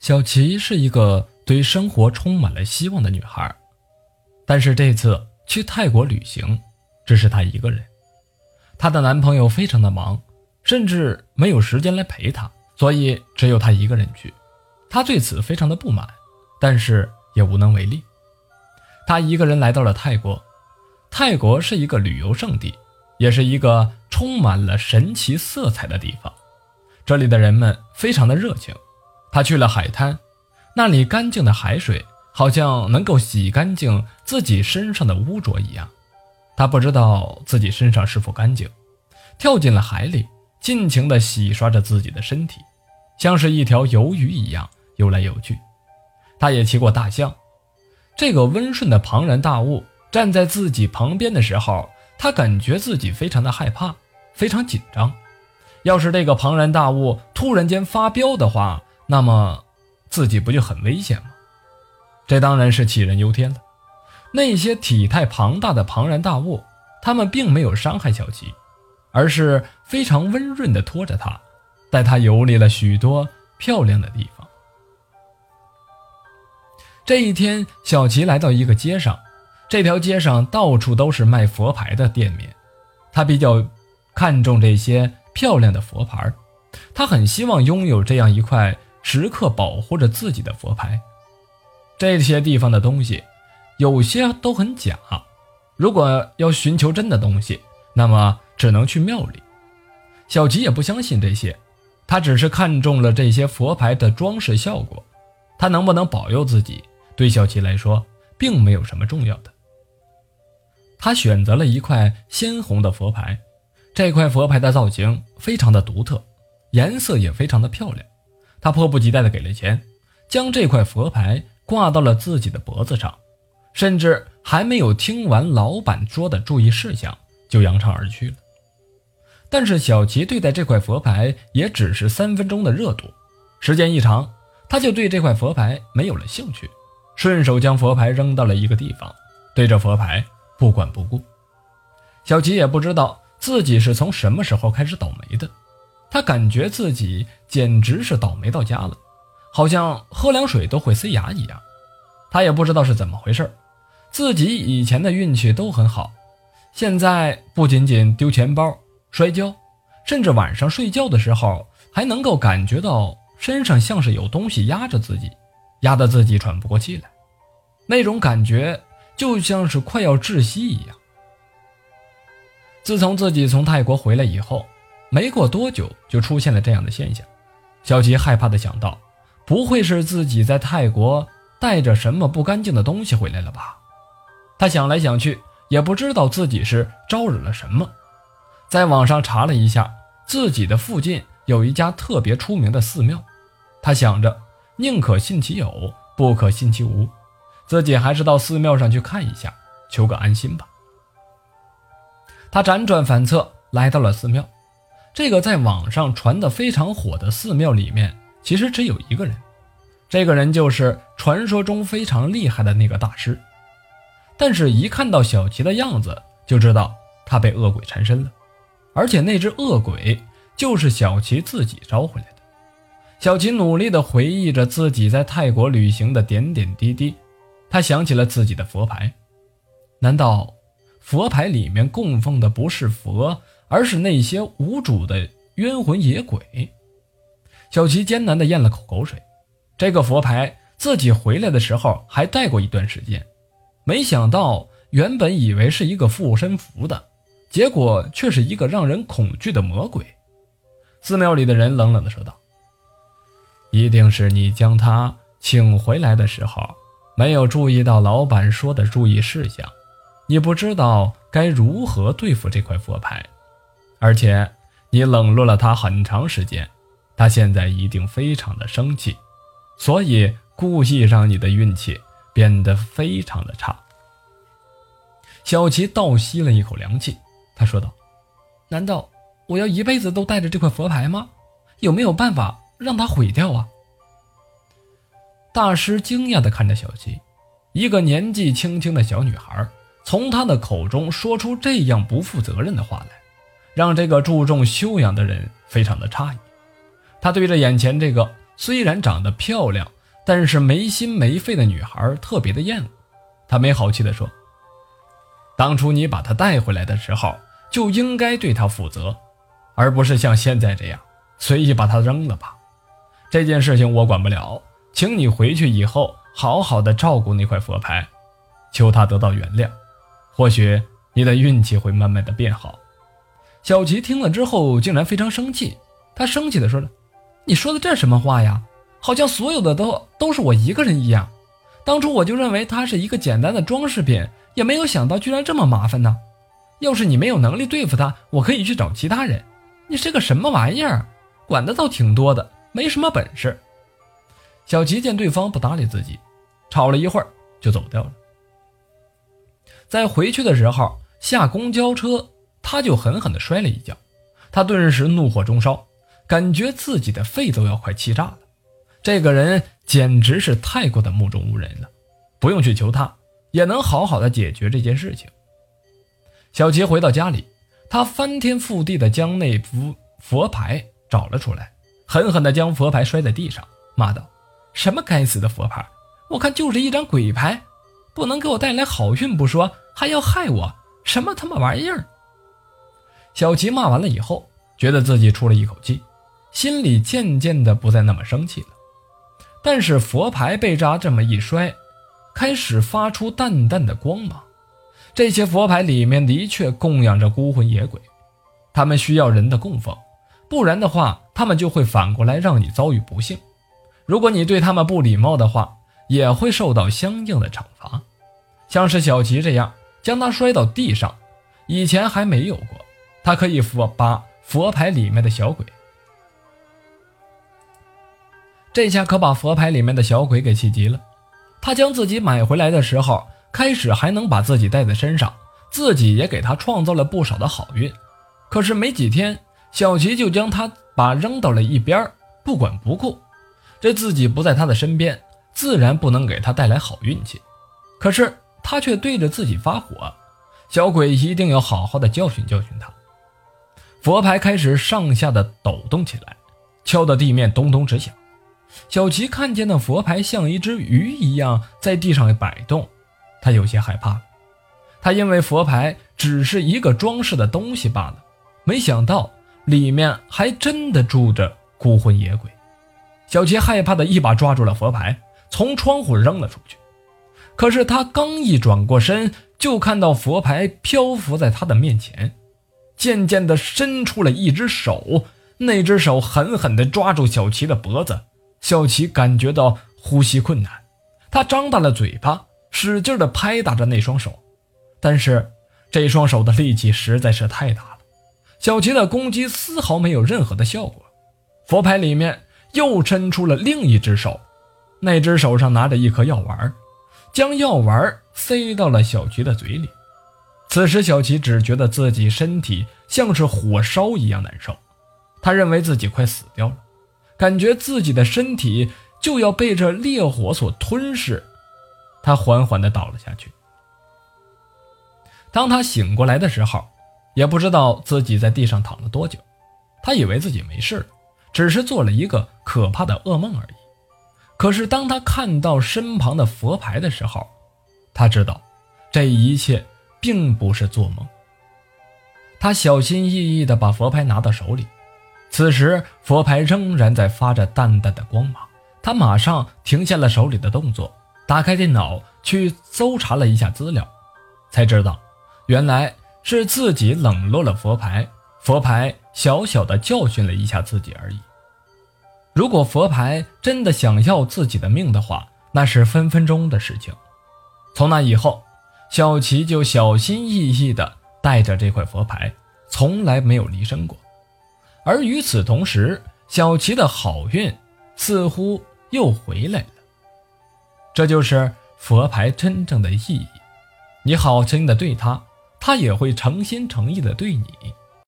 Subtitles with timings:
[0.00, 3.54] 小琪是一个对生活充满了希望的女孩，
[4.46, 6.60] 但是这次去泰国旅行，
[7.04, 7.82] 只是她一个人。
[8.78, 10.20] 她的男朋友非常的忙，
[10.62, 14.32] 甚至没有时间来陪她，所以只有她一个人去。
[14.88, 16.08] 她对此非常的不满，
[16.60, 18.02] 但是也无能为力。
[19.06, 20.40] 她一个人来到了泰国，
[21.10, 22.72] 泰国是一个旅游胜地，
[23.18, 26.32] 也是一个充满了神奇色彩的地方。
[27.04, 28.72] 这里的人们非常的热情。
[29.30, 30.18] 他去了海滩，
[30.74, 35.88] 那里干净的海水好像能够洗干净自己身上的污浊一样。
[36.56, 38.68] 他不知道自己身上是否干净，
[39.38, 40.26] 跳进了海里，
[40.60, 42.60] 尽情地洗刷着自己的身体，
[43.18, 45.58] 像是一条游鱼一样游来游去。
[46.40, 47.34] 他也骑过大象，
[48.16, 51.88] 这个温顺的庞然大物站在自己旁边的时候，
[52.18, 53.94] 他感觉自己非常的害怕，
[54.34, 55.12] 非常紧张。
[55.84, 59.64] 要是这个庞然大物突然间发飙的话，那么，
[60.10, 61.30] 自己不就很危险吗？
[62.26, 63.56] 这当然是杞人忧天了。
[64.34, 66.62] 那些体态庞大的庞然大物，
[67.00, 68.52] 他们并没有伤害小琪，
[69.10, 71.40] 而是非常温润地拖着他，
[71.90, 74.46] 带他游历了许多漂亮的地方。
[77.06, 79.18] 这一天，小琪来到一个街上，
[79.70, 82.54] 这条街上到处都是卖佛牌的店面，
[83.10, 83.66] 他比较
[84.14, 86.30] 看重这些漂亮的佛牌，
[86.92, 88.76] 他很希望拥有这样一块。
[89.10, 91.00] 时刻保护着自己的佛牌，
[91.96, 93.24] 这些地方的东西
[93.78, 94.98] 有些都很假。
[95.76, 97.58] 如果要寻求真的东西，
[97.94, 99.42] 那么只能去庙里。
[100.28, 101.58] 小吉也不相信这些，
[102.06, 105.02] 他只是看中了这些佛牌的装饰效果。
[105.58, 106.84] 他能不能保佑自己，
[107.16, 108.04] 对小吉来说
[108.36, 109.50] 并没有什么重要的。
[110.98, 113.38] 他选择了一块鲜红的佛牌，
[113.94, 116.22] 这块佛牌的造型非常的独特，
[116.72, 118.04] 颜色也非常的漂亮。
[118.60, 119.80] 他迫不及待地给了钱，
[120.28, 123.14] 将这块佛牌挂到了自己的脖子上，
[123.72, 127.16] 甚至还没有听完老板说的注意事项，
[127.48, 128.36] 就扬长而去了。
[129.50, 133.06] 但是小齐对待这块佛牌也只是三分钟的热度，
[133.60, 134.30] 时间一长，
[134.68, 136.68] 他就对这块佛牌没有了兴趣，
[137.16, 139.14] 顺手将佛牌扔到了一个地方，
[139.54, 140.24] 对着佛牌
[140.58, 141.22] 不管不顾。
[142.24, 145.48] 小齐也不知道自己是从什么时候开始倒霉的。
[146.10, 148.96] 他感觉自己简直是倒霉到家了，
[149.52, 151.60] 好像喝凉水都会塞牙一样。
[152.30, 153.50] 他也不知道是怎么回事，
[154.10, 156.10] 自己以前的运气都很好，
[156.72, 158.76] 现在不仅仅丢钱包、
[159.10, 159.54] 摔跤，
[160.06, 165.30] 甚至晚上睡觉的时候还能够感觉到身上像是有东西压着自己，
[165.80, 167.10] 压得自己喘不过气来，
[167.86, 168.80] 那种感觉
[169.16, 170.96] 就像是快要窒息一样。
[172.82, 174.64] 自从自己从泰国回来以后。
[175.10, 177.26] 没过多久，就出现了这样的现象。
[177.82, 178.98] 小吉害怕地想到
[179.46, 181.26] ：“不会是自己在泰国
[181.58, 183.78] 带着什么不干净的东西回来了吧？”
[184.58, 187.88] 他想来想去，也不知道自己是招惹了什么。
[188.68, 189.90] 在网上查了一下，
[190.26, 193.22] 自己的附近有一家特别出名的寺庙。
[193.80, 194.38] 他想着，
[194.76, 197.08] 宁可信其有，不可信其无，
[197.66, 199.54] 自己还是到寺庙上去看一下，
[199.88, 200.66] 求个安心吧。
[202.50, 204.46] 他辗转反侧，来到了寺庙。
[205.18, 209.34] 这个在网上传的非常火的寺庙里面，其实只有一个人，
[210.08, 213.36] 这个人就是传说中非常厉害的那个大师。
[214.36, 216.94] 但是，一看到小琪的样子，就知道
[217.26, 218.30] 他被恶鬼缠身了，
[218.94, 220.16] 而且那只恶鬼
[220.56, 222.42] 就是小琪自己招回来的。
[223.18, 227.12] 小琪努力地回忆着自己在泰国旅行的点点滴滴，
[227.68, 229.12] 他想起了自己的佛牌，
[229.98, 230.54] 难道
[231.00, 233.42] 佛牌里面供奉的不是佛？
[233.68, 236.40] 而是那些无主的冤魂野鬼。
[237.70, 239.22] 小琪艰难地咽了口口水。
[239.76, 243.24] 这个佛牌自己回来的时候还带过一段时间，
[243.84, 247.04] 没想到原本以为是一个护身符的，
[247.50, 250.04] 结果却是一个让人恐惧的魔鬼。
[251.00, 252.36] 寺庙里的人冷冷地说道
[253.70, 256.74] ：“一定是你将他请回来的时候，
[257.16, 259.64] 没有注意到老板说的注意事项，
[260.26, 263.24] 你不知道该如何对付这块佛牌。”
[263.98, 264.50] 而且，
[264.90, 266.68] 你冷落了他很长时间，
[267.16, 269.16] 他现在一定非常的生气，
[269.76, 272.00] 所以故意让你的运气
[272.32, 273.76] 变得非常的差。
[275.44, 277.16] 小琪倒吸了一口凉气，
[277.56, 277.92] 他说道
[278.68, 279.08] ：“难道
[279.46, 281.28] 我要一辈子都带着这块佛牌吗？
[281.80, 283.66] 有没有办法让它毁掉啊？”
[285.52, 287.18] 大师惊讶地看着小琪，
[287.72, 289.66] 一个年纪轻轻的小女孩，
[290.04, 293.17] 从她的口中说出这样不负责任的话来。
[293.78, 296.36] 让这个注重修养的人非常的诧异，
[297.20, 299.86] 他对着眼前这个虽然长得漂亮，
[300.26, 302.88] 但是没心没肺的女孩特别的厌恶。
[303.46, 304.28] 他没好气地说
[305.56, 307.36] ：“当初你把她带回来的时候，
[307.70, 309.16] 就应该对她负责，
[309.76, 310.98] 而不是像现在这样
[311.38, 312.56] 随意把她扔了吧。
[313.30, 314.60] 这件事情我管不了，
[314.92, 318.04] 请你回去以后好好的照顾那块佛牌，
[318.72, 319.70] 求他得到原谅，
[320.32, 320.82] 或许
[321.12, 322.76] 你的运气会慢慢的变好。”
[323.68, 325.76] 小琪听了之后，竟然非常生气。
[326.14, 326.82] 他生气地说
[327.44, 328.62] ：“你说的这什么话呀？
[328.98, 331.28] 好像所有的都都是我一个人一样。
[331.84, 336.16] 当初我就认为它是一个简单的装饰品，也没有想到居然这么麻烦呢。
[336.78, 339.44] 要是你没有能力对付它，我可以去找其他人。
[339.86, 341.04] 你是个什么玩意儿？
[341.46, 343.60] 管的倒挺多的，没什么本事。”
[344.64, 346.18] 小琪见对方不搭理自己，
[346.70, 347.26] 吵了一会儿
[347.60, 348.10] 就走掉了。
[349.86, 352.26] 在回去的时候，下公交车。
[352.70, 353.96] 他就狠狠地摔了一跤，
[354.52, 355.86] 他顿时怒火中烧，
[356.26, 358.38] 感觉自己的肺都要快气炸了。
[359.02, 361.88] 这个人简直是太过的目中无人了，
[362.38, 363.10] 不用去求他，
[363.52, 365.26] 也能好好的解决这件事情。
[366.52, 367.46] 小齐回到家里，
[367.88, 371.72] 他翻天覆地的将那幅佛牌找了出来，
[372.06, 373.66] 狠狠地将佛牌摔在地上，
[373.96, 374.28] 骂道
[374.74, 375.88] ：“什么该死的佛牌！
[376.28, 377.62] 我看就是一张鬼牌，
[378.12, 380.70] 不能给我带来好运不说，还要害我，
[381.02, 382.04] 什么他妈玩意儿！”
[383.38, 386.00] 小琪骂完了以后，觉得自己出了一口气，
[386.50, 388.66] 心里渐渐的不再那么生气了。
[389.62, 391.72] 但是佛牌被扎这么一摔，
[392.34, 394.42] 开始发出淡淡的光芒。
[395.14, 398.00] 这些佛牌里面的确供养着孤魂野鬼，
[398.72, 399.96] 他们需要人的供奉，
[400.50, 403.38] 不然的话，他们就会反过来让你遭遇不幸。
[404.04, 405.76] 如果你对他们不礼貌的话，
[406.08, 408.02] 也会受到相应的惩罚。
[408.68, 411.14] 像是小琪这样将他摔到地上，
[411.68, 412.77] 以前还没有过。
[413.28, 415.66] 他可以佛把佛牌里面的小鬼，
[418.72, 420.98] 这下可把佛牌里面的小鬼给气急了。
[421.60, 425.30] 他将自己买回来的时候，开始还能把自己带在身上，
[425.70, 427.92] 自己也给他创造了不少的好运。
[428.48, 429.38] 可是没几天，
[429.72, 432.10] 小琪就将他把扔到了一边，
[432.42, 433.20] 不管不顾。
[433.78, 435.20] 这自己不在他的身边，
[435.52, 437.38] 自然不能给他带来好运气。
[438.00, 440.14] 可是他却对着自己发火，
[440.70, 442.90] 小鬼一定要好好的教训教训他。
[444.00, 446.36] 佛牌开始上下的抖动起来，
[446.84, 448.14] 敲的地面咚咚直响。
[448.88, 452.88] 小琪看见那佛牌像一只鱼一样在地上摆动，
[453.40, 454.20] 他有些害怕。
[455.00, 458.16] 他因为佛牌只是一个装饰的东西罢了，
[458.64, 459.30] 没想到
[459.64, 462.50] 里面还真的住着孤魂野鬼。
[463.26, 465.18] 小琪害怕的一把抓住了佛牌，
[465.50, 466.76] 从窗户扔了出去。
[467.56, 472.34] 可是他刚一转过身，就看到佛牌漂浮在他的面前。
[472.98, 475.24] 渐渐地伸出了一只手，
[475.56, 478.20] 那只手狠狠地抓住小琪的脖子。
[478.60, 480.72] 小琪感觉到呼吸困难，
[481.30, 484.36] 他张大了嘴巴，使劲地拍打着那双手，
[485.00, 485.48] 但是
[485.90, 487.98] 这双手的力气实在是太大了，
[488.58, 491.02] 小琪的攻击丝毫没有任何的效果。
[491.68, 492.42] 佛牌里面
[492.72, 494.40] 又伸出了另一只手，
[495.00, 496.72] 那只手上拿着一颗药丸，
[497.32, 499.88] 将药丸塞到了小琪的嘴里。
[500.78, 504.76] 此时，小琪只觉得自己身体像是火烧一样难受，
[505.42, 506.76] 他认为自己快死掉了，
[507.36, 508.88] 感觉自己的身体
[509.20, 511.42] 就要被这烈火所吞噬，
[512.22, 513.50] 他缓缓地倒了下去。
[515.50, 516.86] 当他醒过来的时候，
[517.34, 519.36] 也不知道自己在地上躺了多久，
[520.04, 521.06] 他以为自己没事了，
[521.52, 523.74] 只是做了一个可怕的噩梦而已。
[524.56, 527.44] 可是，当他看到身旁的佛牌的时候，
[528.14, 528.62] 他知道
[529.10, 529.84] 这一切。
[530.20, 531.26] 并不是做梦。
[532.60, 534.86] 他小心翼翼地把佛牌拿到手里，
[535.48, 538.62] 此时佛牌仍然在发着淡淡的光芒。
[539.00, 541.14] 他马上停下了手里的动作，
[541.46, 544.06] 打开电脑去搜查了一下资料，
[544.70, 545.18] 才知道
[545.66, 548.28] 原来是自己冷落了佛牌，
[548.60, 551.38] 佛牌小小的教训了一下自己而已。
[552.54, 557.14] 如果佛牌真的想要自己的命的话，那是分分钟的事情。
[557.94, 558.64] 从那以后。
[559.10, 562.52] 小琪就小心翼翼地带着这块佛牌，
[562.88, 564.16] 从来没有离身过。
[565.04, 567.74] 而与此同时，小琪的好运
[568.16, 569.86] 似乎又回来了。
[571.14, 573.46] 这就是佛牌真正的意义。
[574.24, 575.42] 你好心的对他，
[575.80, 577.64] 他也会诚心诚意的对你。